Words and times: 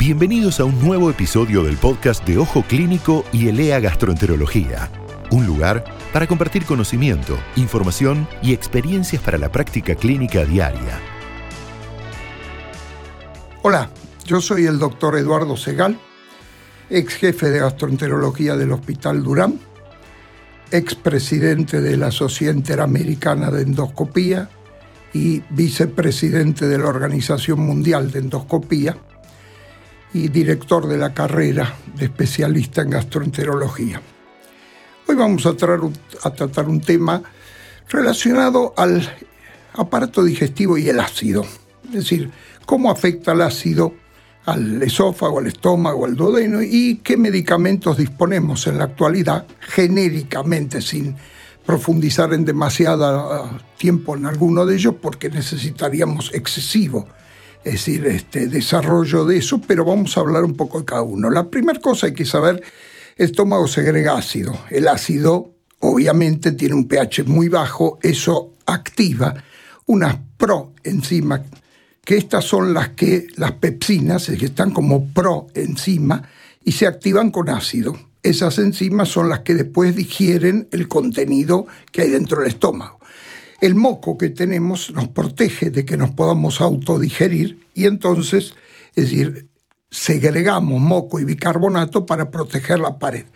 Bienvenidos 0.00 0.60
a 0.60 0.64
un 0.64 0.80
nuevo 0.82 1.10
episodio 1.10 1.62
del 1.62 1.76
podcast 1.76 2.26
de 2.26 2.38
Ojo 2.38 2.62
Clínico 2.62 3.22
y 3.34 3.48
Elea 3.48 3.80
Gastroenterología, 3.80 4.90
un 5.30 5.44
lugar 5.44 5.84
para 6.10 6.26
compartir 6.26 6.64
conocimiento, 6.64 7.38
información 7.56 8.26
y 8.42 8.54
experiencias 8.54 9.20
para 9.22 9.36
la 9.36 9.52
práctica 9.52 9.94
clínica 9.94 10.46
diaria. 10.46 10.98
Hola, 13.60 13.90
yo 14.24 14.40
soy 14.40 14.64
el 14.64 14.78
doctor 14.78 15.18
Eduardo 15.18 15.54
Segal, 15.58 16.00
ex 16.88 17.16
jefe 17.16 17.50
de 17.50 17.58
gastroenterología 17.58 18.56
del 18.56 18.72
Hospital 18.72 19.22
Durán, 19.22 19.60
ex 20.70 20.94
presidente 20.94 21.82
de 21.82 21.98
la 21.98 22.10
Sociedad 22.10 22.54
Interamericana 22.54 23.50
de 23.50 23.64
Endoscopía 23.64 24.48
y 25.12 25.42
vicepresidente 25.50 26.68
de 26.68 26.78
la 26.78 26.86
Organización 26.86 27.60
Mundial 27.60 28.10
de 28.10 28.20
Endoscopía 28.20 28.96
y 30.12 30.28
director 30.28 30.86
de 30.86 30.98
la 30.98 31.14
carrera 31.14 31.76
de 31.94 32.06
especialista 32.06 32.82
en 32.82 32.90
gastroenterología. 32.90 34.00
Hoy 35.06 35.14
vamos 35.14 35.46
a, 35.46 35.50
a 35.50 36.30
tratar 36.30 36.68
un 36.68 36.80
tema 36.80 37.22
relacionado 37.88 38.74
al 38.76 39.08
aparato 39.74 40.22
digestivo 40.24 40.78
y 40.78 40.88
el 40.88 41.00
ácido, 41.00 41.44
es 41.86 41.92
decir, 41.92 42.30
cómo 42.66 42.90
afecta 42.90 43.32
el 43.32 43.42
ácido 43.42 43.94
al 44.46 44.82
esófago, 44.82 45.38
al 45.38 45.46
estómago, 45.46 46.06
al 46.06 46.16
duodeno 46.16 46.62
y 46.62 47.00
qué 47.04 47.16
medicamentos 47.16 47.96
disponemos 47.96 48.66
en 48.66 48.78
la 48.78 48.84
actualidad 48.84 49.46
genéricamente 49.60 50.80
sin 50.80 51.16
profundizar 51.64 52.32
en 52.32 52.44
demasiado 52.44 53.60
tiempo 53.76 54.16
en 54.16 54.26
alguno 54.26 54.66
de 54.66 54.74
ellos 54.74 54.94
porque 55.00 55.28
necesitaríamos 55.28 56.32
excesivo 56.34 57.06
es 57.64 57.72
decir, 57.72 58.06
este 58.06 58.46
desarrollo 58.46 59.24
de 59.24 59.36
eso, 59.38 59.60
pero 59.60 59.84
vamos 59.84 60.16
a 60.16 60.20
hablar 60.20 60.44
un 60.44 60.54
poco 60.54 60.78
de 60.78 60.84
cada 60.86 61.02
uno. 61.02 61.30
La 61.30 61.50
primera 61.50 61.78
cosa 61.78 62.06
hay 62.06 62.14
que 62.14 62.24
saber, 62.24 62.62
el 63.16 63.26
estómago 63.26 63.66
segrega 63.68 64.16
ácido. 64.16 64.58
El 64.70 64.88
ácido 64.88 65.54
obviamente 65.80 66.52
tiene 66.52 66.74
un 66.74 66.88
pH 66.88 67.24
muy 67.24 67.48
bajo, 67.48 67.98
eso 68.02 68.54
activa 68.66 69.34
unas 69.86 70.18
proenzimas, 70.36 71.42
que 72.04 72.16
estas 72.16 72.44
son 72.44 72.72
las 72.72 72.90
que, 72.90 73.26
las 73.36 73.52
pepsinas, 73.52 74.26
que 74.26 74.46
están 74.46 74.70
como 74.70 75.12
proenzima 75.12 76.22
y 76.64 76.72
se 76.72 76.86
activan 76.86 77.30
con 77.30 77.48
ácido. 77.50 77.98
Esas 78.22 78.58
enzimas 78.58 79.08
son 79.08 79.28
las 79.28 79.40
que 79.40 79.54
después 79.54 79.96
digieren 79.96 80.68
el 80.70 80.88
contenido 80.88 81.66
que 81.90 82.02
hay 82.02 82.10
dentro 82.10 82.40
del 82.40 82.48
estómago. 82.48 82.99
El 83.60 83.74
moco 83.74 84.16
que 84.16 84.30
tenemos 84.30 84.90
nos 84.92 85.08
protege 85.08 85.70
de 85.70 85.84
que 85.84 85.98
nos 85.98 86.10
podamos 86.10 86.60
autodigerir 86.60 87.66
y 87.74 87.84
entonces, 87.84 88.54
es 88.94 89.10
decir, 89.10 89.48
segregamos 89.90 90.80
moco 90.80 91.20
y 91.20 91.24
bicarbonato 91.24 92.06
para 92.06 92.30
proteger 92.30 92.78
la 92.78 92.98
pared. 92.98 93.26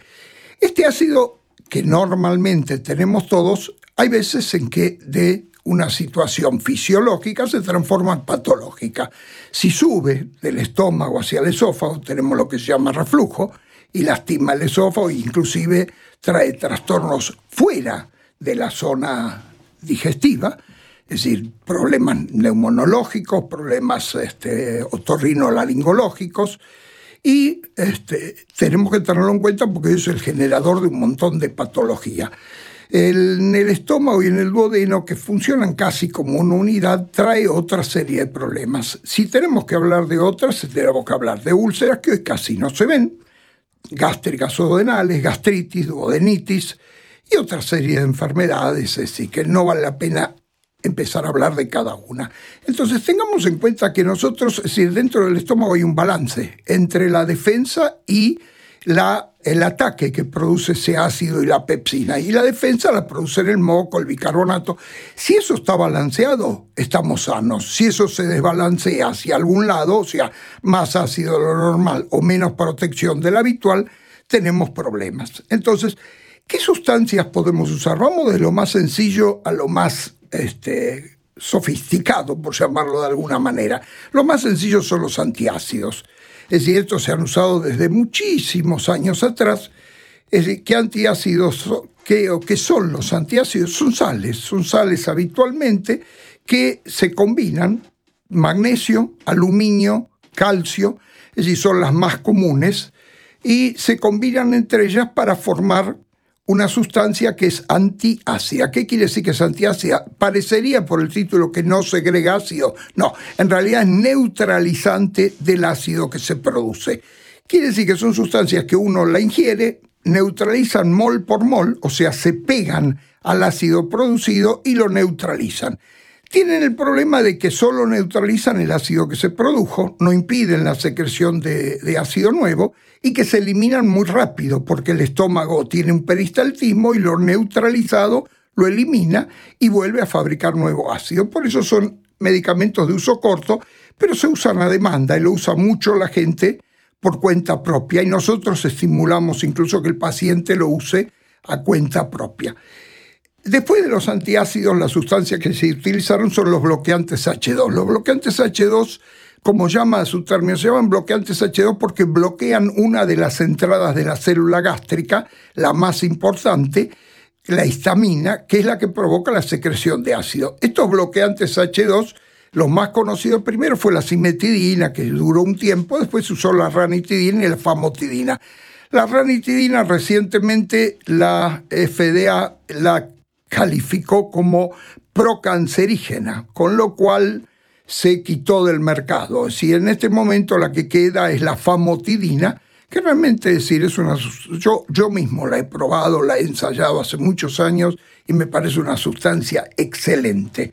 Este 0.60 0.86
ácido 0.86 1.40
que 1.68 1.82
normalmente 1.82 2.78
tenemos 2.78 3.26
todos, 3.26 3.74
hay 3.96 4.08
veces 4.08 4.54
en 4.54 4.70
que 4.70 4.98
de 5.04 5.46
una 5.64 5.90
situación 5.90 6.60
fisiológica 6.60 7.46
se 7.46 7.60
transforma 7.60 8.14
en 8.14 8.20
patológica. 8.20 9.10
Si 9.50 9.70
sube 9.70 10.28
del 10.40 10.58
estómago 10.58 11.20
hacia 11.20 11.40
el 11.40 11.48
esófago, 11.48 12.00
tenemos 12.00 12.36
lo 12.36 12.48
que 12.48 12.58
se 12.58 12.66
llama 12.66 12.92
reflujo 12.92 13.52
y 13.92 14.02
lastima 14.02 14.54
el 14.54 14.62
esófago 14.62 15.10
e 15.10 15.14
inclusive 15.14 15.92
trae 16.20 16.54
trastornos 16.54 17.36
fuera 17.48 18.08
de 18.38 18.54
la 18.54 18.70
zona 18.70 19.53
digestiva, 19.84 20.58
es 21.08 21.22
decir, 21.22 21.50
problemas 21.64 22.30
neumonológicos, 22.30 23.44
problemas 23.44 24.14
este, 24.14 24.82
otorrinolaringológicos, 24.82 26.58
y 27.22 27.62
este, 27.74 28.36
tenemos 28.56 28.92
que 28.92 29.00
tenerlo 29.00 29.30
en 29.30 29.38
cuenta 29.38 29.66
porque 29.66 29.94
es 29.94 30.06
el 30.08 30.20
generador 30.20 30.82
de 30.82 30.88
un 30.88 31.00
montón 31.00 31.38
de 31.38 31.48
patología. 31.48 32.30
en 32.90 33.54
el 33.54 33.70
estómago 33.70 34.22
y 34.22 34.26
en 34.26 34.38
el 34.38 34.52
duodeno, 34.52 35.04
que 35.04 35.16
funcionan 35.16 35.74
casi 35.74 36.10
como 36.10 36.38
una 36.38 36.54
unidad, 36.54 37.10
trae 37.10 37.48
otra 37.48 37.82
serie 37.82 38.18
de 38.20 38.26
problemas. 38.26 39.00
Si 39.02 39.26
tenemos 39.26 39.64
que 39.64 39.74
hablar 39.74 40.06
de 40.06 40.18
otras, 40.18 40.66
tenemos 40.72 41.04
que 41.04 41.14
hablar 41.14 41.42
de 41.42 41.54
úlceras 41.54 41.98
que 41.98 42.12
hoy 42.12 42.22
casi 42.22 42.58
no 42.58 42.68
se 42.70 42.84
ven, 42.84 43.18
gástricas 43.90 44.56
duodenales, 44.58 45.22
gastritis, 45.22 45.86
duodenitis, 45.86 46.78
y 47.30 47.36
otra 47.36 47.62
serie 47.62 47.96
de 47.96 48.02
enfermedades, 48.02 48.98
es 48.98 49.10
decir, 49.10 49.30
que 49.30 49.44
no 49.44 49.64
vale 49.64 49.80
la 49.80 49.98
pena 49.98 50.34
empezar 50.82 51.24
a 51.24 51.30
hablar 51.30 51.56
de 51.56 51.68
cada 51.68 51.94
una. 51.94 52.30
Entonces 52.66 53.02
tengamos 53.02 53.46
en 53.46 53.58
cuenta 53.58 53.92
que 53.92 54.04
nosotros, 54.04 54.58
es 54.58 54.64
decir, 54.64 54.92
dentro 54.92 55.24
del 55.24 55.36
estómago 55.36 55.74
hay 55.74 55.82
un 55.82 55.94
balance 55.94 56.58
entre 56.66 57.08
la 57.10 57.24
defensa 57.24 57.96
y 58.06 58.38
la, 58.84 59.32
el 59.42 59.62
ataque 59.62 60.12
que 60.12 60.26
produce 60.26 60.72
ese 60.72 60.96
ácido 60.96 61.42
y 61.42 61.46
la 61.46 61.64
pepsina. 61.64 62.18
Y 62.18 62.30
la 62.32 62.42
defensa 62.42 62.92
la 62.92 63.06
produce 63.06 63.40
el 63.40 63.56
moco, 63.58 63.98
el 63.98 64.04
bicarbonato. 64.04 64.76
Si 65.14 65.34
eso 65.34 65.54
está 65.54 65.74
balanceado, 65.74 66.68
estamos 66.76 67.24
sanos. 67.24 67.74
Si 67.74 67.86
eso 67.86 68.06
se 68.06 68.24
desbalancea 68.24 69.08
hacia 69.08 69.36
algún 69.36 69.66
lado, 69.66 69.98
o 69.98 70.04
sea, 70.04 70.30
más 70.62 70.96
ácido 70.96 71.38
de 71.38 71.46
lo 71.46 71.54
normal 71.54 72.06
o 72.10 72.20
menos 72.20 72.52
protección 72.52 73.20
del 73.20 73.38
habitual, 73.38 73.90
tenemos 74.26 74.70
problemas. 74.70 75.42
Entonces, 75.48 75.96
¿Qué 76.46 76.58
sustancias 76.58 77.26
podemos 77.26 77.70
usar? 77.70 77.98
Vamos 77.98 78.32
de 78.32 78.38
lo 78.38 78.52
más 78.52 78.70
sencillo 78.70 79.40
a 79.44 79.52
lo 79.52 79.66
más 79.66 80.16
este, 80.30 81.16
sofisticado, 81.36 82.40
por 82.40 82.54
llamarlo 82.54 83.00
de 83.00 83.06
alguna 83.06 83.38
manera. 83.38 83.80
Lo 84.12 84.24
más 84.24 84.42
sencillo 84.42 84.82
son 84.82 85.00
los 85.02 85.18
antiácidos. 85.18 86.04
Es 86.50 86.60
decir, 86.60 86.76
estos 86.76 87.04
se 87.04 87.12
han 87.12 87.22
usado 87.22 87.60
desde 87.60 87.88
muchísimos 87.88 88.90
años 88.90 89.22
atrás. 89.22 89.70
Es 90.30 90.44
decir, 90.44 90.64
¿qué 90.64 90.76
antiácidos 90.76 91.70
qué, 92.04 92.28
o 92.28 92.40
qué 92.40 92.58
son 92.58 92.92
los 92.92 93.14
antiácidos? 93.14 93.72
Son 93.72 93.92
sales, 93.94 94.36
son 94.36 94.64
sales 94.64 95.08
habitualmente 95.08 96.02
que 96.44 96.82
se 96.84 97.14
combinan 97.14 97.90
magnesio, 98.28 99.14
aluminio, 99.24 100.10
calcio, 100.34 100.98
es 101.30 101.46
decir, 101.46 101.56
son 101.56 101.80
las 101.80 101.94
más 101.94 102.18
comunes, 102.18 102.92
y 103.42 103.74
se 103.76 103.98
combinan 103.98 104.54
entre 104.54 104.86
ellas 104.86 105.10
para 105.14 105.36
formar 105.36 105.98
una 106.46 106.68
sustancia 106.68 107.34
que 107.36 107.46
es 107.46 107.64
antiácida. 107.68 108.70
¿Qué 108.70 108.86
quiere 108.86 109.04
decir 109.04 109.24
que 109.24 109.30
es 109.30 109.40
antiácida? 109.40 110.04
Parecería 110.18 110.84
por 110.84 111.00
el 111.00 111.08
título 111.08 111.50
que 111.50 111.62
no 111.62 111.82
segrega 111.82 112.36
ácido. 112.36 112.74
No, 112.96 113.14
en 113.38 113.48
realidad 113.48 113.82
es 113.82 113.88
neutralizante 113.88 115.34
del 115.40 115.64
ácido 115.64 116.10
que 116.10 116.18
se 116.18 116.36
produce. 116.36 117.02
Quiere 117.46 117.68
decir 117.68 117.86
que 117.86 117.96
son 117.96 118.14
sustancias 118.14 118.64
que 118.64 118.76
uno 118.76 119.06
la 119.06 119.20
ingiere, 119.20 119.80
neutralizan 120.04 120.92
mol 120.92 121.24
por 121.24 121.44
mol, 121.44 121.78
o 121.82 121.90
sea, 121.90 122.12
se 122.12 122.34
pegan 122.34 122.98
al 123.22 123.42
ácido 123.42 123.88
producido 123.88 124.60
y 124.64 124.74
lo 124.74 124.88
neutralizan. 124.88 125.78
Tienen 126.34 126.64
el 126.64 126.74
problema 126.74 127.22
de 127.22 127.38
que 127.38 127.52
solo 127.52 127.86
neutralizan 127.86 128.60
el 128.60 128.72
ácido 128.72 129.06
que 129.06 129.14
se 129.14 129.30
produjo, 129.30 129.96
no 130.00 130.12
impiden 130.12 130.64
la 130.64 130.74
secreción 130.74 131.38
de, 131.38 131.96
ácido 131.96 132.32
nuevo 132.32 132.74
y 133.00 133.12
que 133.12 133.22
se 133.22 133.38
eliminan 133.38 133.86
muy 133.86 134.04
rápido 134.04 134.64
porque 134.64 134.90
el 134.90 135.00
estómago 135.00 135.68
tiene 135.68 135.92
un 135.92 136.04
peristaltismo 136.04 136.92
y 136.92 136.98
lo 136.98 137.20
neutralizado 137.20 138.28
lo 138.56 138.66
elimina 138.66 139.28
y 139.60 139.68
vuelve 139.68 140.02
a 140.02 140.06
fabricar 140.06 140.56
nuevo 140.56 140.92
ácido. 140.92 141.30
Por 141.30 141.46
eso 141.46 141.62
son 141.62 142.00
medicamentos 142.18 142.88
de 142.88 142.94
uso 142.94 143.20
corto, 143.20 143.60
pero 143.96 144.16
se 144.16 144.26
usan 144.26 144.60
a 144.60 144.68
demanda 144.68 145.16
y 145.16 145.20
lo 145.20 145.30
usa 145.30 145.54
mucho 145.54 145.94
la 145.94 146.08
gente 146.08 146.58
por 146.98 147.20
cuenta 147.20 147.62
propia 147.62 148.02
y 148.02 148.06
nosotros 148.06 148.64
estimulamos 148.64 149.44
incluso 149.44 149.80
que 149.80 149.90
el 149.90 149.98
paciente 149.98 150.56
lo 150.56 150.66
use 150.66 151.12
a 151.44 151.62
cuenta 151.62 152.10
propia. 152.10 152.56
Después 153.44 153.82
de 153.82 153.90
los 153.90 154.08
antiácidos, 154.08 154.74
las 154.78 154.90
sustancias 154.90 155.38
que 155.38 155.52
se 155.52 155.70
utilizaron 155.70 156.30
son 156.30 156.50
los 156.50 156.62
bloqueantes 156.62 157.26
H2. 157.26 157.70
Los 157.70 157.86
bloqueantes 157.86 158.40
H2, 158.40 159.00
como 159.42 159.68
llama 159.68 160.06
su 160.06 160.24
término, 160.24 160.56
se 160.56 160.68
llaman 160.68 160.88
bloqueantes 160.88 161.42
H2 161.42 161.76
porque 161.76 162.04
bloquean 162.04 162.72
una 162.74 163.04
de 163.04 163.18
las 163.18 163.42
entradas 163.42 163.94
de 163.94 164.04
la 164.04 164.16
célula 164.16 164.62
gástrica, 164.62 165.28
la 165.52 165.74
más 165.74 166.02
importante, 166.04 166.90
la 167.44 167.66
histamina, 167.66 168.46
que 168.46 168.60
es 168.60 168.64
la 168.64 168.78
que 168.78 168.88
provoca 168.88 169.30
la 169.30 169.42
secreción 169.42 170.02
de 170.02 170.14
ácido. 170.14 170.56
Estos 170.62 170.88
bloqueantes 170.88 171.58
H2, 171.58 172.14
los 172.52 172.68
más 172.70 172.88
conocidos 172.90 173.42
primero 173.42 173.76
fue 173.76 173.92
la 173.92 174.00
cimetidina, 174.00 174.90
que 174.90 175.04
duró 175.04 175.42
un 175.42 175.58
tiempo, 175.58 176.00
después 176.00 176.24
se 176.24 176.32
usó 176.32 176.50
la 176.54 176.70
ranitidina 176.70 177.44
y 177.44 177.48
la 177.50 177.58
famotidina. 177.58 178.40
La 178.90 179.04
ranitidina 179.04 179.82
recientemente 179.82 180.98
la 181.04 181.62
FDA 181.68 182.56
la 182.68 183.08
calificó 183.54 184.32
como 184.32 184.72
procancerígena, 185.12 186.48
con 186.52 186.76
lo 186.76 186.96
cual 186.96 187.46
se 187.86 188.24
quitó 188.24 188.64
del 188.64 188.80
mercado. 188.80 189.48
Si 189.48 189.72
en 189.72 189.86
este 189.88 190.08
momento 190.08 190.58
la 190.58 190.72
que 190.72 190.88
queda 190.88 191.30
es 191.30 191.40
la 191.40 191.56
famotidina, 191.56 192.60
que 192.90 193.00
realmente 193.00 193.52
decir 193.52 193.84
es 193.84 193.96
una 193.96 194.16
yo 194.58 194.84
yo 194.88 195.08
mismo 195.08 195.46
la 195.46 195.58
he 195.58 195.64
probado, 195.64 196.20
la 196.22 196.36
he 196.36 196.40
ensayado 196.40 197.00
hace 197.00 197.16
muchos 197.16 197.60
años 197.60 197.96
y 198.26 198.32
me 198.32 198.48
parece 198.48 198.80
una 198.80 198.96
sustancia 198.96 199.64
excelente. 199.76 200.72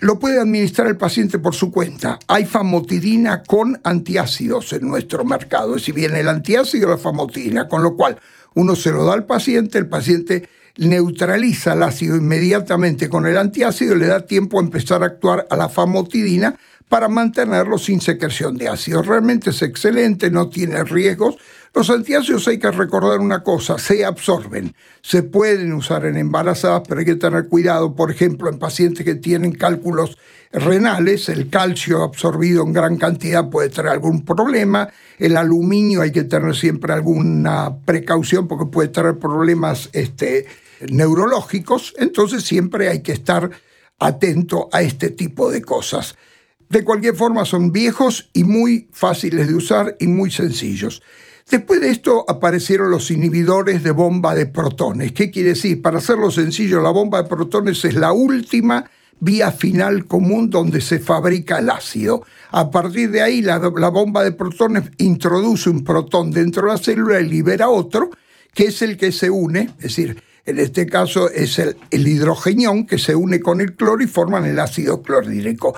lo 0.00 0.18
puede 0.18 0.38
administrar 0.38 0.88
el 0.88 0.98
paciente 0.98 1.38
por 1.38 1.54
su 1.54 1.70
cuenta. 1.70 2.18
Hay 2.28 2.44
famotidina 2.44 3.42
con 3.42 3.80
antiácidos 3.82 4.74
en 4.74 4.86
nuestro 4.86 5.24
mercado. 5.24 5.78
Si 5.78 5.92
viene 5.92 6.20
el 6.20 6.28
antiácido, 6.28 6.90
la 6.90 6.98
famotidina, 6.98 7.66
con 7.66 7.82
lo 7.82 7.96
cual 7.96 8.18
uno 8.54 8.76
se 8.76 8.90
lo 8.92 9.06
da 9.06 9.14
al 9.14 9.24
paciente, 9.24 9.78
el 9.78 9.88
paciente 9.88 10.50
neutraliza 10.78 11.72
el 11.72 11.82
ácido 11.82 12.16
inmediatamente 12.16 13.08
con 13.08 13.26
el 13.26 13.38
antiácido 13.38 13.94
y 13.94 14.00
le 14.00 14.06
da 14.06 14.26
tiempo 14.26 14.58
a 14.58 14.62
empezar 14.62 15.02
a 15.02 15.06
actuar 15.06 15.46
a 15.50 15.56
la 15.56 15.68
famotidina 15.68 16.56
para 16.88 17.08
mantenerlo 17.08 17.78
sin 17.78 18.00
secreción 18.00 18.56
de 18.56 18.68
ácido. 18.68 19.02
Realmente 19.02 19.50
es 19.50 19.62
excelente, 19.62 20.30
no 20.30 20.48
tiene 20.48 20.84
riesgos. 20.84 21.36
Los 21.74 21.90
antiácidos 21.90 22.48
hay 22.48 22.58
que 22.58 22.70
recordar 22.70 23.20
una 23.20 23.42
cosa, 23.42 23.78
se 23.78 24.04
absorben, 24.04 24.74
se 25.02 25.22
pueden 25.22 25.72
usar 25.74 26.06
en 26.06 26.16
embarazadas, 26.16 26.82
pero 26.88 27.00
hay 27.00 27.06
que 27.06 27.16
tener 27.16 27.48
cuidado, 27.48 27.94
por 27.94 28.10
ejemplo, 28.10 28.48
en 28.48 28.58
pacientes 28.58 29.04
que 29.04 29.16
tienen 29.16 29.52
cálculos 29.52 30.16
renales, 30.52 31.28
el 31.28 31.50
calcio 31.50 32.02
absorbido 32.02 32.62
en 32.62 32.72
gran 32.72 32.96
cantidad 32.96 33.50
puede 33.50 33.68
traer 33.68 33.90
algún 33.90 34.24
problema, 34.24 34.88
el 35.18 35.36
aluminio 35.36 36.00
hay 36.00 36.12
que 36.12 36.24
tener 36.24 36.54
siempre 36.54 36.94
alguna 36.94 37.76
precaución 37.84 38.48
porque 38.48 38.66
puede 38.66 38.88
traer 38.88 39.18
problemas 39.18 39.90
este, 39.92 40.46
neurológicos, 40.90 41.94
entonces 41.98 42.44
siempre 42.44 42.88
hay 42.88 43.02
que 43.02 43.12
estar 43.12 43.50
atento 43.98 44.68
a 44.72 44.82
este 44.82 45.10
tipo 45.10 45.50
de 45.50 45.62
cosas. 45.62 46.16
De 46.68 46.84
cualquier 46.84 47.14
forma 47.14 47.44
son 47.44 47.72
viejos 47.72 48.30
y 48.32 48.44
muy 48.44 48.88
fáciles 48.92 49.48
de 49.48 49.54
usar 49.54 49.96
y 50.00 50.06
muy 50.06 50.30
sencillos. 50.30 51.02
Después 51.48 51.80
de 51.80 51.90
esto 51.90 52.24
aparecieron 52.26 52.90
los 52.90 53.10
inhibidores 53.12 53.84
de 53.84 53.92
bomba 53.92 54.34
de 54.34 54.46
protones. 54.46 55.12
¿Qué 55.12 55.30
quiere 55.30 55.50
decir? 55.50 55.80
Para 55.80 55.98
hacerlo 55.98 56.32
sencillo, 56.32 56.80
la 56.80 56.90
bomba 56.90 57.22
de 57.22 57.28
protones 57.28 57.84
es 57.84 57.94
la 57.94 58.12
última 58.12 58.90
vía 59.20 59.52
final 59.52 60.06
común 60.06 60.50
donde 60.50 60.80
se 60.80 60.98
fabrica 60.98 61.58
el 61.58 61.70
ácido. 61.70 62.24
A 62.50 62.68
partir 62.70 63.12
de 63.12 63.22
ahí, 63.22 63.42
la, 63.42 63.58
bomba 63.58 64.24
de 64.24 64.32
protones 64.32 64.90
introduce 64.98 65.70
un 65.70 65.84
protón 65.84 66.32
dentro 66.32 66.66
de 66.66 66.72
la 66.72 66.78
célula 66.78 67.20
y 67.20 67.28
libera 67.28 67.68
otro, 67.68 68.10
que 68.52 68.64
es 68.64 68.82
el 68.82 68.96
que 68.96 69.12
se 69.12 69.30
une, 69.30 69.70
es 69.78 69.84
decir, 69.84 70.22
en 70.46 70.58
este 70.58 70.86
caso 70.86 71.28
es 71.30 71.58
el, 71.58 71.76
el 71.90 72.06
hidrogenión 72.06 72.86
que 72.86 72.98
se 72.98 73.14
une 73.14 73.40
con 73.40 73.60
el 73.60 73.74
cloro 73.74 74.02
y 74.02 74.06
forman 74.06 74.46
el 74.46 74.58
ácido 74.58 75.02
clorhídrico. 75.02 75.76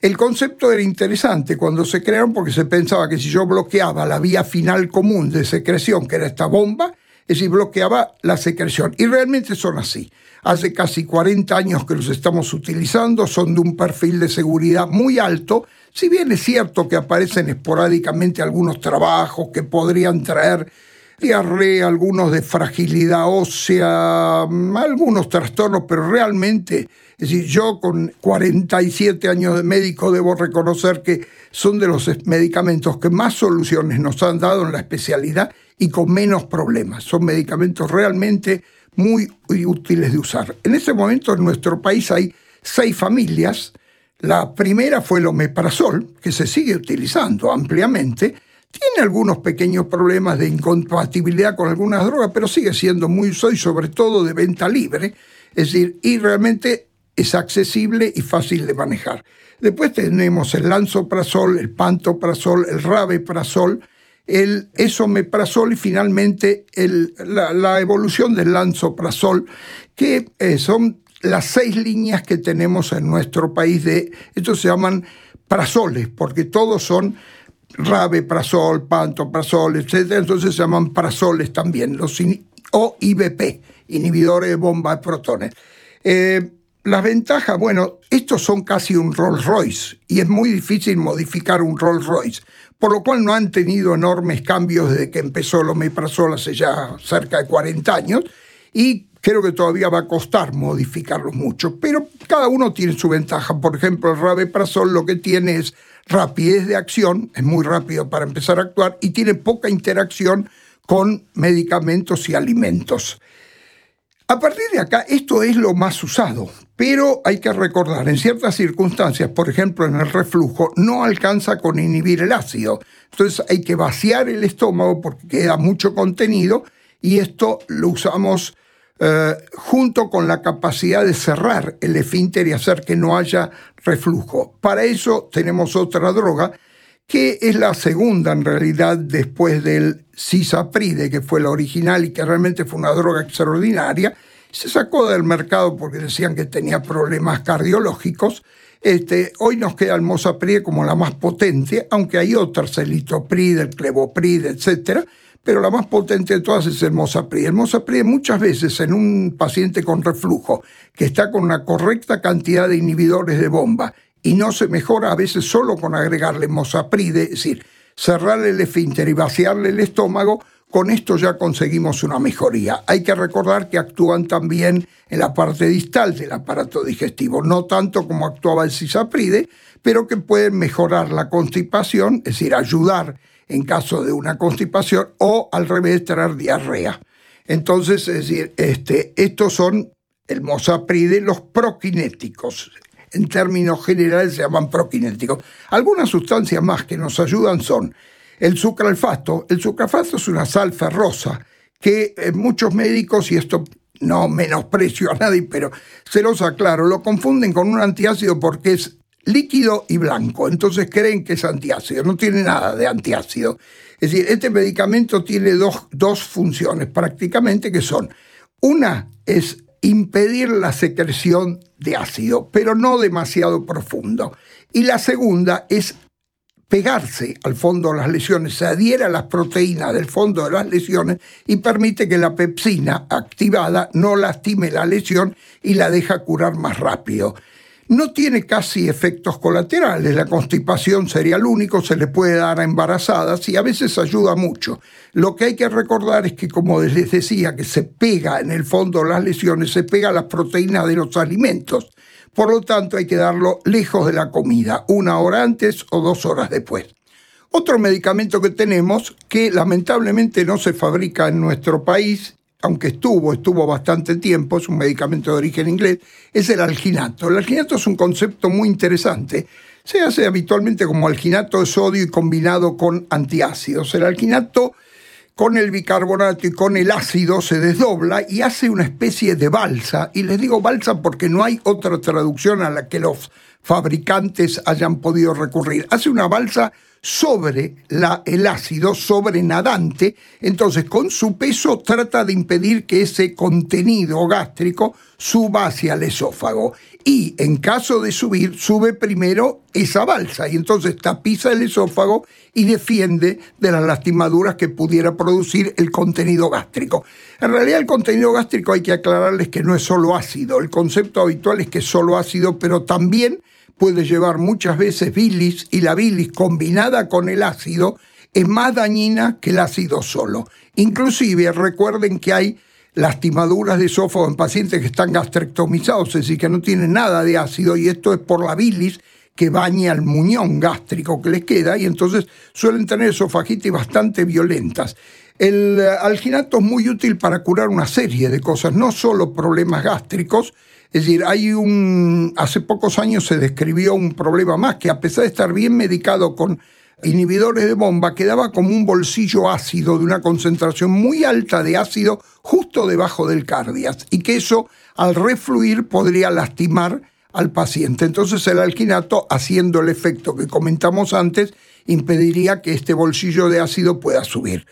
El 0.00 0.16
concepto 0.16 0.70
era 0.70 0.82
interesante 0.82 1.56
cuando 1.56 1.84
se 1.84 2.02
crearon 2.02 2.32
porque 2.32 2.52
se 2.52 2.66
pensaba 2.66 3.08
que 3.08 3.18
si 3.18 3.30
yo 3.30 3.46
bloqueaba 3.46 4.06
la 4.06 4.20
vía 4.20 4.44
final 4.44 4.88
común 4.88 5.30
de 5.30 5.44
secreción, 5.44 6.06
que 6.06 6.16
era 6.16 6.26
esta 6.26 6.46
bomba, 6.46 6.92
es 7.22 7.36
decir, 7.36 7.50
bloqueaba 7.50 8.14
la 8.22 8.36
secreción. 8.36 8.94
Y 8.96 9.06
realmente 9.06 9.54
son 9.54 9.76
así. 9.76 10.10
Hace 10.44 10.72
casi 10.72 11.04
40 11.04 11.56
años 11.56 11.84
que 11.84 11.96
los 11.96 12.08
estamos 12.08 12.54
utilizando, 12.54 13.26
son 13.26 13.54
de 13.54 13.60
un 13.60 13.76
perfil 13.76 14.20
de 14.20 14.28
seguridad 14.28 14.86
muy 14.86 15.18
alto, 15.18 15.66
si 15.92 16.08
bien 16.08 16.30
es 16.30 16.42
cierto 16.42 16.88
que 16.88 16.96
aparecen 16.96 17.48
esporádicamente 17.48 18.40
algunos 18.40 18.80
trabajos 18.80 19.48
que 19.52 19.64
podrían 19.64 20.22
traer 20.22 20.70
diarrea, 21.18 21.86
algunos 21.86 22.30
de 22.32 22.42
fragilidad 22.42 23.28
ósea, 23.28 24.42
algunos 24.42 25.28
trastornos, 25.28 25.82
pero 25.88 26.10
realmente 26.10 26.88
es 27.18 27.30
decir, 27.30 27.46
yo 27.46 27.80
con 27.80 28.12
47 28.20 29.28
años 29.28 29.56
de 29.56 29.64
médico 29.64 30.12
debo 30.12 30.36
reconocer 30.36 31.02
que 31.02 31.26
son 31.50 31.80
de 31.80 31.88
los 31.88 32.08
medicamentos 32.26 32.98
que 32.98 33.10
más 33.10 33.34
soluciones 33.34 33.98
nos 33.98 34.22
han 34.22 34.38
dado 34.38 34.64
en 34.64 34.70
la 34.70 34.78
especialidad 34.78 35.50
y 35.78 35.88
con 35.88 36.12
menos 36.12 36.44
problemas. 36.44 37.02
Son 37.02 37.24
medicamentos 37.24 37.90
realmente 37.90 38.62
muy 38.94 39.28
útiles 39.48 40.12
de 40.12 40.18
usar. 40.18 40.54
En 40.62 40.76
ese 40.76 40.94
momento 40.94 41.34
en 41.34 41.42
nuestro 41.42 41.82
país 41.82 42.08
hay 42.12 42.32
seis 42.62 42.94
familias. 42.94 43.72
La 44.20 44.54
primera 44.54 45.00
fue 45.00 45.18
el 45.18 45.26
omeprazol, 45.26 46.14
que 46.22 46.30
se 46.30 46.46
sigue 46.46 46.76
utilizando 46.76 47.50
ampliamente. 47.50 48.36
Tiene 48.70 49.02
algunos 49.02 49.38
pequeños 49.38 49.86
problemas 49.86 50.38
de 50.38 50.48
incompatibilidad 50.48 51.56
con 51.56 51.68
algunas 51.68 52.04
drogas, 52.04 52.30
pero 52.32 52.46
sigue 52.46 52.74
siendo 52.74 53.08
muy 53.08 53.30
usado 53.30 53.52
y 53.52 53.56
sobre 53.56 53.88
todo 53.88 54.24
de 54.24 54.34
venta 54.34 54.68
libre. 54.68 55.14
Es 55.54 55.72
decir, 55.72 55.98
y 56.02 56.18
realmente 56.18 56.88
es 57.16 57.34
accesible 57.34 58.12
y 58.14 58.20
fácil 58.20 58.66
de 58.66 58.74
manejar. 58.74 59.24
Después 59.60 59.92
tenemos 59.92 60.54
el 60.54 60.68
lanzoprazol, 60.68 61.58
el 61.58 61.70
pantoprazol, 61.70 62.66
el 62.68 62.82
rabeprazol, 62.82 63.80
el 64.26 64.68
esomeprazol 64.74 65.72
y 65.72 65.76
finalmente 65.76 66.66
la, 67.24 67.80
evolución 67.80 68.34
del 68.34 68.52
lanzoprazol, 68.52 69.46
que 69.96 70.30
eh, 70.38 70.58
son 70.58 71.00
las 71.22 71.46
seis 71.46 71.74
líneas 71.74 72.22
que 72.22 72.38
tenemos 72.38 72.92
en 72.92 73.08
nuestro 73.08 73.52
país 73.52 73.82
de, 73.82 74.12
estos 74.34 74.60
se 74.60 74.68
llaman 74.68 75.04
prazoles, 75.48 76.08
porque 76.08 76.44
todos 76.44 76.84
son 76.84 77.16
rabeprazol, 77.74 78.86
pantoprazol, 78.86 79.76
etc. 79.76 80.12
Entonces 80.12 80.54
se 80.54 80.62
llaman 80.62 80.92
prazoles 80.92 81.52
también, 81.52 81.96
los 81.96 82.18
o 82.72 82.96
IBP, 83.00 83.62
inhibidores 83.88 84.50
de 84.50 84.56
bomba 84.56 84.96
de 84.96 85.02
protones. 85.02 85.54
Eh, 86.04 86.52
las 86.84 87.02
ventajas, 87.02 87.58
bueno, 87.58 87.98
estos 88.08 88.42
son 88.42 88.62
casi 88.62 88.96
un 88.96 89.12
Rolls 89.12 89.44
Royce 89.44 89.98
y 90.08 90.20
es 90.20 90.28
muy 90.28 90.50
difícil 90.50 90.96
modificar 90.96 91.60
un 91.60 91.76
Rolls 91.76 92.06
Royce, 92.06 92.42
por 92.78 92.92
lo 92.92 93.02
cual 93.02 93.24
no 93.24 93.34
han 93.34 93.50
tenido 93.50 93.94
enormes 93.94 94.42
cambios 94.42 94.90
desde 94.90 95.10
que 95.10 95.18
empezó 95.18 95.60
el 95.60 95.68
omeprazol 95.68 96.34
hace 96.34 96.54
ya 96.54 96.96
cerca 96.98 97.42
de 97.42 97.48
40 97.48 97.94
años 97.94 98.24
y 98.72 99.08
creo 99.20 99.42
que 99.42 99.52
todavía 99.52 99.88
va 99.88 100.00
a 100.00 100.08
costar 100.08 100.54
modificarlos 100.54 101.34
mucho, 101.34 101.78
pero 101.78 102.08
cada 102.26 102.48
uno 102.48 102.72
tiene 102.72 102.96
su 102.96 103.08
ventaja. 103.08 103.60
Por 103.60 103.76
ejemplo, 103.76 104.12
el 104.12 104.20
rabeprazol 104.20 104.92
lo 104.92 105.04
que 105.04 105.16
tiene 105.16 105.56
es 105.56 105.74
rapidez 106.08 106.66
de 106.66 106.76
acción, 106.76 107.30
es 107.34 107.42
muy 107.42 107.64
rápido 107.64 108.08
para 108.08 108.24
empezar 108.24 108.58
a 108.58 108.62
actuar 108.62 108.98
y 109.00 109.10
tiene 109.10 109.34
poca 109.34 109.68
interacción 109.68 110.48
con 110.86 111.24
medicamentos 111.34 112.28
y 112.28 112.34
alimentos. 112.34 113.20
A 114.26 114.38
partir 114.38 114.64
de 114.72 114.80
acá, 114.80 115.06
esto 115.08 115.42
es 115.42 115.56
lo 115.56 115.72
más 115.72 116.02
usado, 116.02 116.50
pero 116.76 117.22
hay 117.24 117.40
que 117.40 117.52
recordar, 117.52 118.08
en 118.08 118.18
ciertas 118.18 118.54
circunstancias, 118.56 119.30
por 119.30 119.48
ejemplo 119.48 119.86
en 119.86 119.96
el 119.96 120.10
reflujo, 120.10 120.72
no 120.76 121.02
alcanza 121.02 121.58
con 121.58 121.78
inhibir 121.78 122.22
el 122.22 122.32
ácido. 122.32 122.78
Entonces 123.10 123.44
hay 123.48 123.62
que 123.62 123.74
vaciar 123.74 124.28
el 124.28 124.44
estómago 124.44 125.00
porque 125.00 125.28
queda 125.28 125.56
mucho 125.56 125.94
contenido 125.94 126.64
y 127.00 127.20
esto 127.20 127.60
lo 127.68 127.88
usamos 127.88 128.54
eh, 129.00 129.36
junto 129.54 130.10
con 130.10 130.26
la 130.26 130.42
capacidad 130.42 131.04
de 131.04 131.14
cerrar 131.14 131.76
el 131.80 131.96
esfínter 131.96 132.48
y 132.48 132.52
hacer 132.52 132.82
que 132.82 132.96
no 132.96 133.16
haya 133.16 133.50
reflujo. 133.84 134.54
Para 134.60 134.84
eso 134.84 135.28
tenemos 135.32 135.76
otra 135.76 136.12
droga 136.12 136.52
que 137.08 137.38
es 137.40 137.54
la 137.56 137.72
segunda 137.72 138.32
en 138.32 138.44
realidad 138.44 138.98
después 138.98 139.64
del 139.64 140.04
cisapride, 140.14 141.08
que 141.08 141.22
fue 141.22 141.40
la 141.40 141.48
original 141.48 142.04
y 142.04 142.10
que 142.10 142.24
realmente 142.24 142.66
fue 142.66 142.78
una 142.78 142.92
droga 142.92 143.22
extraordinaria. 143.22 144.14
Se 144.50 144.68
sacó 144.68 145.08
del 145.08 145.22
mercado 145.22 145.74
porque 145.74 145.98
decían 145.98 146.34
que 146.34 146.44
tenía 146.44 146.82
problemas 146.82 147.40
cardiológicos. 147.40 148.42
Este, 148.82 149.32
hoy 149.38 149.56
nos 149.56 149.74
queda 149.74 149.94
el 149.94 150.02
mosapride 150.02 150.62
como 150.62 150.84
la 150.84 150.94
más 150.94 151.14
potente, 151.14 151.88
aunque 151.90 152.18
hay 152.18 152.34
otras, 152.34 152.76
el 152.78 152.90
litopride, 152.90 153.62
el 153.62 153.70
clevopride, 153.70 154.50
etc. 154.50 155.06
Pero 155.42 155.60
la 155.60 155.70
más 155.70 155.86
potente 155.86 156.34
de 156.34 156.40
todas 156.40 156.66
es 156.66 156.82
el 156.82 156.92
mosapride. 156.92 157.46
El 157.46 157.52
mosapride 157.54 158.04
muchas 158.04 158.38
veces 158.38 158.78
en 158.80 158.92
un 158.92 159.36
paciente 159.38 159.82
con 159.82 160.02
reflujo 160.02 160.62
que 160.94 161.06
está 161.06 161.30
con 161.30 161.44
una 161.44 161.64
correcta 161.64 162.20
cantidad 162.20 162.68
de 162.68 162.76
inhibidores 162.76 163.40
de 163.40 163.48
bomba 163.48 163.94
y 164.22 164.34
no 164.34 164.52
se 164.52 164.68
mejora 164.68 165.12
a 165.12 165.16
veces 165.16 165.44
solo 165.44 165.76
con 165.76 165.94
agregarle 165.94 166.48
mosapride, 166.48 167.22
es 167.22 167.30
decir, 167.30 167.64
cerrarle 167.96 168.50
el 168.50 168.60
esfínter 168.60 169.08
y 169.08 169.12
vaciarle 169.12 169.70
el 169.70 169.80
estómago, 169.80 170.42
con 170.70 170.90
esto 170.90 171.16
ya 171.16 171.38
conseguimos 171.38 172.02
una 172.02 172.18
mejoría. 172.18 172.82
Hay 172.86 173.02
que 173.02 173.14
recordar 173.14 173.70
que 173.70 173.78
actúan 173.78 174.26
también 174.26 174.86
en 175.08 175.18
la 175.18 175.32
parte 175.32 175.66
distal 175.66 176.14
del 176.14 176.32
aparato 176.32 176.84
digestivo, 176.84 177.42
no 177.42 177.64
tanto 177.64 178.06
como 178.06 178.26
actuaba 178.26 178.64
el 178.64 178.70
cisapride, 178.70 179.48
pero 179.82 180.06
que 180.06 180.18
pueden 180.18 180.58
mejorar 180.58 181.10
la 181.10 181.30
constipación, 181.30 182.16
es 182.16 182.34
decir, 182.34 182.54
ayudar 182.54 183.18
en 183.48 183.62
caso 183.62 184.04
de 184.04 184.12
una 184.12 184.36
constipación 184.36 185.08
o 185.18 185.48
al 185.52 185.68
revés 185.68 186.04
traer 186.04 186.36
diarrea. 186.36 187.00
Entonces, 187.46 188.06
es 188.08 188.28
decir, 188.28 188.54
este, 188.56 189.14
estos 189.16 189.54
son 189.54 189.90
el 190.26 190.42
mosapride, 190.42 191.20
los 191.20 191.40
prokinéticos, 191.40 192.70
en 193.12 193.28
términos 193.28 193.84
generales 193.84 194.34
se 194.34 194.42
llaman 194.42 194.68
prokinéticos. 194.68 195.42
Algunas 195.70 196.08
sustancias 196.08 196.62
más 196.62 196.84
que 196.84 196.96
nos 196.96 197.18
ayudan 197.20 197.60
son 197.60 197.94
el 198.38 198.56
sucralfato. 198.56 199.46
El 199.48 199.60
sucralfato 199.60 200.16
es 200.16 200.28
una 200.28 200.44
sal 200.44 200.72
ferrosa 200.72 201.40
que 201.80 202.14
eh, 202.16 202.32
muchos 202.32 202.74
médicos, 202.74 203.30
y 203.32 203.36
esto 203.36 203.64
no 204.00 204.28
menosprecio 204.28 205.10
a 205.10 205.14
nadie, 205.14 205.42
pero 205.42 205.70
se 206.04 206.22
los 206.22 206.42
aclaro, 206.42 206.86
lo 206.86 207.02
confunden 207.02 207.52
con 207.52 207.68
un 207.68 207.80
antiácido 207.80 208.38
porque 208.38 208.74
es 208.74 208.97
líquido 209.28 209.84
y 209.88 209.98
blanco, 209.98 210.48
entonces 210.48 210.88
creen 210.90 211.22
que 211.22 211.34
es 211.34 211.44
antiácido, 211.44 212.02
no 212.02 212.16
tiene 212.16 212.42
nada 212.42 212.74
de 212.74 212.86
antiácido. 212.86 213.58
Es 214.00 214.10
decir, 214.10 214.26
este 214.28 214.50
medicamento 214.50 215.22
tiene 215.22 215.52
dos, 215.52 215.86
dos 215.90 216.22
funciones 216.22 216.88
prácticamente 216.88 217.70
que 217.70 217.82
son, 217.82 218.08
una 218.60 219.10
es 219.26 219.64
impedir 219.82 220.48
la 220.48 220.72
secreción 220.72 221.60
de 221.78 221.96
ácido, 221.96 222.50
pero 222.50 222.74
no 222.74 222.98
demasiado 222.98 223.64
profundo. 223.66 224.36
Y 224.72 224.84
la 224.84 224.98
segunda 224.98 225.66
es 225.68 225.94
pegarse 226.66 227.34
al 227.44 227.54
fondo 227.54 227.92
de 227.92 227.98
las 227.98 228.08
lesiones, 228.08 228.54
se 228.54 228.66
adhiere 228.66 229.04
a 229.04 229.08
las 229.08 229.24
proteínas 229.24 229.94
del 229.94 230.06
fondo 230.06 230.44
de 230.44 230.50
las 230.50 230.66
lesiones 230.66 231.18
y 231.46 231.56
permite 231.56 232.08
que 232.08 232.18
la 232.18 232.34
pepsina 232.34 233.06
activada 233.08 233.88
no 233.94 234.16
lastime 234.16 234.70
la 234.70 234.84
lesión 234.84 235.34
y 235.62 235.74
la 235.74 235.90
deja 235.90 236.18
curar 236.20 236.56
más 236.56 236.78
rápido. 236.78 237.34
No 237.88 238.12
tiene 238.12 238.44
casi 238.44 238.86
efectos 238.86 239.38
colaterales, 239.38 240.14
la 240.14 240.26
constipación 240.26 241.08
sería 241.08 241.36
el 241.36 241.46
único, 241.46 241.80
se 241.80 241.96
le 241.96 242.06
puede 242.06 242.36
dar 242.36 242.60
a 242.60 242.64
embarazadas 242.64 243.48
y 243.48 243.56
a 243.56 243.62
veces 243.62 243.96
ayuda 243.96 244.36
mucho. 244.36 244.78
Lo 245.14 245.34
que 245.34 245.46
hay 245.46 245.56
que 245.56 245.70
recordar 245.70 246.26
es 246.26 246.34
que, 246.34 246.48
como 246.48 246.82
les 246.82 247.10
decía, 247.10 247.56
que 247.56 247.64
se 247.64 247.84
pega 247.84 248.40
en 248.40 248.50
el 248.50 248.66
fondo 248.66 249.04
las 249.04 249.24
lesiones, 249.24 249.72
se 249.72 249.84
pega 249.84 250.12
las 250.12 250.24
proteínas 250.24 250.86
de 250.86 250.96
los 250.96 251.16
alimentos. 251.16 251.88
Por 252.34 252.50
lo 252.50 252.60
tanto, 252.60 252.98
hay 252.98 253.06
que 253.06 253.16
darlo 253.16 253.60
lejos 253.64 254.06
de 254.06 254.12
la 254.12 254.30
comida, 254.30 254.84
una 254.88 255.18
hora 255.18 255.42
antes 255.42 255.86
o 255.90 256.02
dos 256.02 256.26
horas 256.26 256.50
después. 256.50 256.94
Otro 257.50 257.78
medicamento 257.78 258.42
que 258.42 258.50
tenemos, 258.50 259.16
que 259.28 259.50
lamentablemente 259.50 260.44
no 260.44 260.58
se 260.58 260.74
fabrica 260.74 261.28
en 261.28 261.40
nuestro 261.40 261.82
país 261.84 262.37
aunque 262.62 262.88
estuvo, 262.88 263.32
estuvo 263.32 263.66
bastante 263.66 264.16
tiempo, 264.16 264.58
es 264.58 264.68
un 264.68 264.78
medicamento 264.78 265.30
de 265.30 265.38
origen 265.38 265.68
inglés, 265.68 265.98
es 266.32 266.50
el 266.50 266.60
alginato. 266.60 267.28
El 267.28 267.36
alginato 267.36 267.76
es 267.76 267.86
un 267.86 267.94
concepto 267.94 268.50
muy 268.50 268.68
interesante. 268.68 269.46
Se 269.84 270.00
hace 270.00 270.26
habitualmente 270.26 270.84
como 270.84 271.06
alginato 271.06 271.60
de 271.60 271.66
sodio 271.66 272.02
y 272.02 272.08
combinado 272.08 272.76
con 272.76 273.06
antiácidos. 273.10 273.94
El 273.94 274.04
alginato 274.04 274.72
con 275.36 275.56
el 275.56 275.70
bicarbonato 275.70 276.48
y 276.48 276.50
con 276.50 276.76
el 276.76 276.90
ácido 276.90 277.40
se 277.40 277.60
desdobla 277.60 278.24
y 278.28 278.42
hace 278.42 278.68
una 278.68 278.82
especie 278.82 279.36
de 279.36 279.48
balsa. 279.48 280.10
Y 280.12 280.24
les 280.24 280.40
digo 280.40 280.60
balsa 280.60 281.00
porque 281.00 281.28
no 281.28 281.44
hay 281.44 281.60
otra 281.62 282.00
traducción 282.00 282.60
a 282.62 282.70
la 282.70 282.88
que 282.88 282.98
los 282.98 283.30
fabricantes 283.62 284.60
hayan 284.64 284.96
podido 284.96 285.34
recurrir. 285.34 285.86
Hace 285.90 286.08
una 286.08 286.28
balsa 286.28 286.72
sobre 287.00 287.76
el 288.26 288.46
ácido, 288.46 288.94
sobre 288.94 289.42
nadante, 289.42 290.16
entonces 290.40 290.84
con 290.84 291.10
su 291.10 291.36
peso 291.36 291.78
trata 291.78 292.24
de 292.24 292.32
impedir 292.32 292.86
que 292.86 293.02
ese 293.02 293.34
contenido 293.34 294.26
gástrico 294.26 294.94
suba 295.16 295.66
hacia 295.66 295.94
el 295.94 296.02
esófago. 296.02 296.74
Y 297.04 297.34
en 297.38 297.56
caso 297.58 298.00
de 298.00 298.12
subir, 298.12 298.58
sube 298.58 298.92
primero 298.92 299.62
esa 299.72 300.04
balsa 300.04 300.48
y 300.48 300.56
entonces 300.56 300.96
tapiza 300.96 301.52
el 301.52 301.62
esófago 301.62 302.26
y 302.52 302.64
defiende 302.64 303.38
de 303.58 303.72
las 303.72 303.84
lastimaduras 303.84 304.56
que 304.56 304.68
pudiera 304.68 305.16
producir 305.16 305.74
el 305.78 305.90
contenido 305.90 306.50
gástrico. 306.50 307.04
En 307.40 307.52
realidad 307.52 307.78
el 307.78 307.86
contenido 307.86 308.32
gástrico 308.32 308.72
hay 308.72 308.82
que 308.82 308.92
aclararles 308.92 309.48
que 309.48 309.62
no 309.62 309.74
es 309.74 309.82
solo 309.82 310.16
ácido, 310.16 310.58
el 310.58 310.68
concepto 310.68 311.22
habitual 311.22 311.60
es 311.60 311.68
que 311.68 311.78
es 311.78 311.86
solo 311.86 312.18
ácido, 312.18 312.58
pero 312.58 312.82
también 312.82 313.40
puede 313.78 314.04
llevar 314.04 314.38
muchas 314.38 314.76
veces 314.76 315.14
bilis 315.14 315.66
y 315.70 315.80
la 315.80 315.94
bilis 315.94 316.32
combinada 316.32 317.08
con 317.08 317.28
el 317.28 317.42
ácido 317.42 317.98
es 318.34 318.46
más 318.46 318.74
dañina 318.74 319.38
que 319.40 319.50
el 319.50 319.58
ácido 319.58 320.02
solo. 320.02 320.48
Inclusive 320.76 321.50
recuerden 321.52 322.18
que 322.18 322.32
hay 322.32 322.58
lastimaduras 322.94 323.78
de 323.78 323.86
esófago 323.86 324.26
en 324.26 324.34
pacientes 324.34 324.80
que 324.80 324.86
están 324.86 325.12
gastrectomizados, 325.12 326.08
es 326.08 326.14
decir, 326.14 326.38
que 326.38 326.48
no 326.48 326.60
tienen 326.60 326.92
nada 326.92 327.22
de 327.22 327.38
ácido 327.38 327.76
y 327.76 327.88
esto 327.88 328.12
es 328.12 328.18
por 328.18 328.44
la 328.44 328.54
bilis 328.54 329.00
que 329.34 329.50
baña 329.50 329.92
el 329.92 330.02
muñón 330.02 330.58
gástrico 330.58 331.22
que 331.22 331.30
les 331.30 331.44
queda 331.44 331.78
y 331.78 331.84
entonces 331.84 332.26
suelen 332.52 332.86
tener 332.86 333.10
esofagitis 333.10 333.70
bastante 333.70 334.24
violentas. 334.24 334.96
El 335.38 335.78
eh, 335.78 335.88
alginato 336.00 336.58
es 336.58 336.64
muy 336.64 336.88
útil 336.88 337.16
para 337.16 337.44
curar 337.44 337.68
una 337.68 337.86
serie 337.86 338.28
de 338.28 338.40
cosas, 338.40 338.72
no 338.72 338.90
solo 338.90 339.32
problemas 339.32 339.84
gástricos, 339.84 340.52
es 340.90 341.02
decir, 341.02 341.22
hay 341.26 341.52
un. 341.52 342.32
Hace 342.36 342.60
pocos 342.62 342.98
años 342.98 343.26
se 343.26 343.36
describió 343.36 343.94
un 343.94 344.14
problema 344.14 344.56
más 344.56 344.76
que, 344.76 344.88
a 344.88 345.00
pesar 345.00 345.22
de 345.22 345.28
estar 345.28 345.52
bien 345.52 345.76
medicado 345.76 346.34
con 346.34 346.60
inhibidores 347.02 347.66
de 347.66 347.74
bomba, 347.74 348.14
quedaba 348.14 348.52
como 348.52 348.70
un 348.70 348.86
bolsillo 348.86 349.50
ácido 349.50 349.98
de 349.98 350.04
una 350.04 350.20
concentración 350.20 350.90
muy 350.90 351.24
alta 351.24 351.62
de 351.62 351.76
ácido 351.76 352.20
justo 352.42 352.86
debajo 352.86 353.28
del 353.28 353.44
cardias 353.44 354.06
y 354.10 354.20
que 354.20 354.36
eso, 354.36 354.68
al 354.96 355.14
refluir, 355.14 355.88
podría 355.88 356.30
lastimar 356.30 357.02
al 357.32 357.50
paciente. 357.52 358.06
Entonces, 358.06 358.46
el 358.46 358.58
alquinato, 358.58 359.26
haciendo 359.30 359.80
el 359.80 359.90
efecto 359.90 360.34
que 360.34 360.46
comentamos 360.46 361.12
antes, 361.12 361.52
impediría 361.86 362.62
que 362.62 362.72
este 362.72 362.94
bolsillo 362.94 363.48
de 363.48 363.60
ácido 363.60 364.00
pueda 364.00 364.24
subir. 364.24 364.66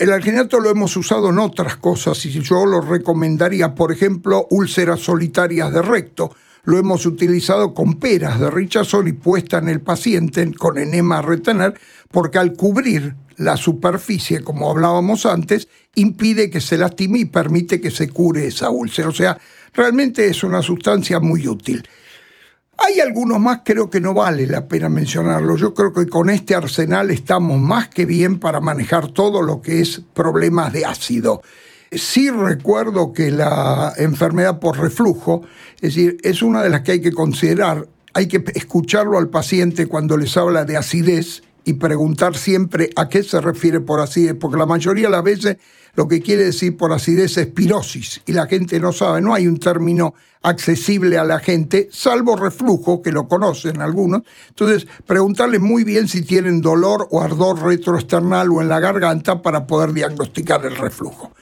El 0.00 0.14
alginato 0.14 0.60
lo 0.60 0.70
hemos 0.70 0.96
usado 0.96 1.28
en 1.28 1.38
otras 1.38 1.76
cosas 1.76 2.24
y 2.24 2.30
yo 2.30 2.64
lo 2.64 2.80
recomendaría, 2.80 3.74
por 3.74 3.92
ejemplo, 3.92 4.46
úlceras 4.48 5.00
solitarias 5.00 5.70
de 5.74 5.82
recto. 5.82 6.34
Lo 6.64 6.78
hemos 6.78 7.04
utilizado 7.04 7.74
con 7.74 7.96
peras 7.96 8.40
de 8.40 8.50
richazón 8.50 9.08
y 9.08 9.12
puesta 9.12 9.58
en 9.58 9.68
el 9.68 9.82
paciente 9.82 10.54
con 10.54 10.78
enema 10.78 11.18
a 11.18 11.22
retener, 11.22 11.78
porque 12.10 12.38
al 12.38 12.54
cubrir 12.54 13.14
la 13.36 13.58
superficie, 13.58 14.42
como 14.42 14.70
hablábamos 14.70 15.26
antes, 15.26 15.68
impide 15.96 16.48
que 16.48 16.62
se 16.62 16.78
lastime 16.78 17.18
y 17.18 17.24
permite 17.26 17.78
que 17.78 17.90
se 17.90 18.08
cure 18.08 18.46
esa 18.46 18.70
úlcera. 18.70 19.10
O 19.10 19.12
sea, 19.12 19.36
realmente 19.74 20.26
es 20.28 20.42
una 20.42 20.62
sustancia 20.62 21.20
muy 21.20 21.46
útil. 21.46 21.86
Hay 22.82 22.98
algunos 22.98 23.38
más, 23.38 23.60
creo 23.62 23.90
que 23.90 24.00
no 24.00 24.14
vale 24.14 24.46
la 24.46 24.66
pena 24.66 24.88
mencionarlo. 24.88 25.54
Yo 25.56 25.74
creo 25.74 25.92
que 25.92 26.06
con 26.06 26.30
este 26.30 26.54
arsenal 26.54 27.10
estamos 27.10 27.60
más 27.60 27.88
que 27.88 28.06
bien 28.06 28.38
para 28.38 28.60
manejar 28.60 29.08
todo 29.08 29.42
lo 29.42 29.60
que 29.60 29.80
es 29.80 30.00
problemas 30.14 30.72
de 30.72 30.86
ácido. 30.86 31.42
Sí 31.92 32.30
recuerdo 32.30 33.12
que 33.12 33.30
la 33.30 33.92
enfermedad 33.98 34.60
por 34.60 34.78
reflujo, 34.78 35.42
es 35.76 35.94
decir, 35.94 36.16
es 36.22 36.40
una 36.40 36.62
de 36.62 36.70
las 36.70 36.80
que 36.80 36.92
hay 36.92 37.00
que 37.02 37.12
considerar. 37.12 37.86
Hay 38.14 38.28
que 38.28 38.42
escucharlo 38.54 39.18
al 39.18 39.28
paciente 39.28 39.86
cuando 39.86 40.16
les 40.16 40.36
habla 40.38 40.64
de 40.64 40.78
acidez 40.78 41.42
y 41.64 41.74
preguntar 41.74 42.36
siempre 42.36 42.90
a 42.96 43.08
qué 43.08 43.22
se 43.22 43.40
refiere 43.40 43.80
por 43.80 44.00
acidez, 44.00 44.34
porque 44.38 44.58
la 44.58 44.66
mayoría 44.66 45.06
de 45.06 45.12
las 45.12 45.24
veces 45.24 45.56
lo 45.94 46.08
que 46.08 46.20
quiere 46.20 46.44
decir 46.44 46.76
por 46.76 46.92
acidez 46.92 47.36
es 47.36 47.46
pirosis 47.48 48.22
y 48.26 48.32
la 48.32 48.46
gente 48.46 48.78
no 48.78 48.92
sabe, 48.92 49.20
no 49.20 49.34
hay 49.34 49.46
un 49.46 49.58
término 49.58 50.14
accesible 50.42 51.18
a 51.18 51.24
la 51.24 51.38
gente, 51.38 51.88
salvo 51.92 52.36
reflujo, 52.36 53.02
que 53.02 53.12
lo 53.12 53.28
conocen 53.28 53.82
algunos. 53.82 54.22
Entonces, 54.48 54.86
preguntarles 55.06 55.60
muy 55.60 55.84
bien 55.84 56.08
si 56.08 56.22
tienen 56.22 56.60
dolor 56.60 57.08
o 57.10 57.20
ardor 57.20 57.62
retroesternal 57.62 58.50
o 58.50 58.62
en 58.62 58.68
la 58.68 58.80
garganta 58.80 59.42
para 59.42 59.66
poder 59.66 59.92
diagnosticar 59.92 60.64
el 60.64 60.76
reflujo. 60.76 61.32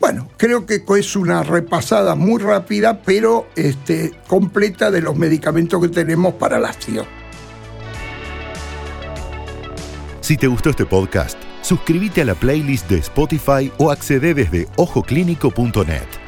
Bueno, 0.00 0.28
creo 0.36 0.66
que 0.66 0.82
es 0.98 1.16
una 1.16 1.44
repasada 1.44 2.14
muy 2.14 2.42
rápida, 2.42 3.02
pero 3.02 3.46
este, 3.54 4.12
completa 4.26 4.90
de 4.90 5.00
los 5.00 5.16
medicamentos 5.16 5.80
que 5.80 5.88
tenemos 5.88 6.34
para 6.34 6.58
la 6.58 6.70
acción. 6.70 7.21
Si 10.22 10.36
te 10.36 10.46
gustó 10.46 10.70
este 10.70 10.86
podcast, 10.86 11.36
suscríbete 11.62 12.22
a 12.22 12.24
la 12.24 12.36
playlist 12.36 12.88
de 12.88 12.98
Spotify 12.98 13.72
o 13.76 13.90
accede 13.90 14.34
desde 14.34 14.68
ojoclínico.net. 14.76 16.21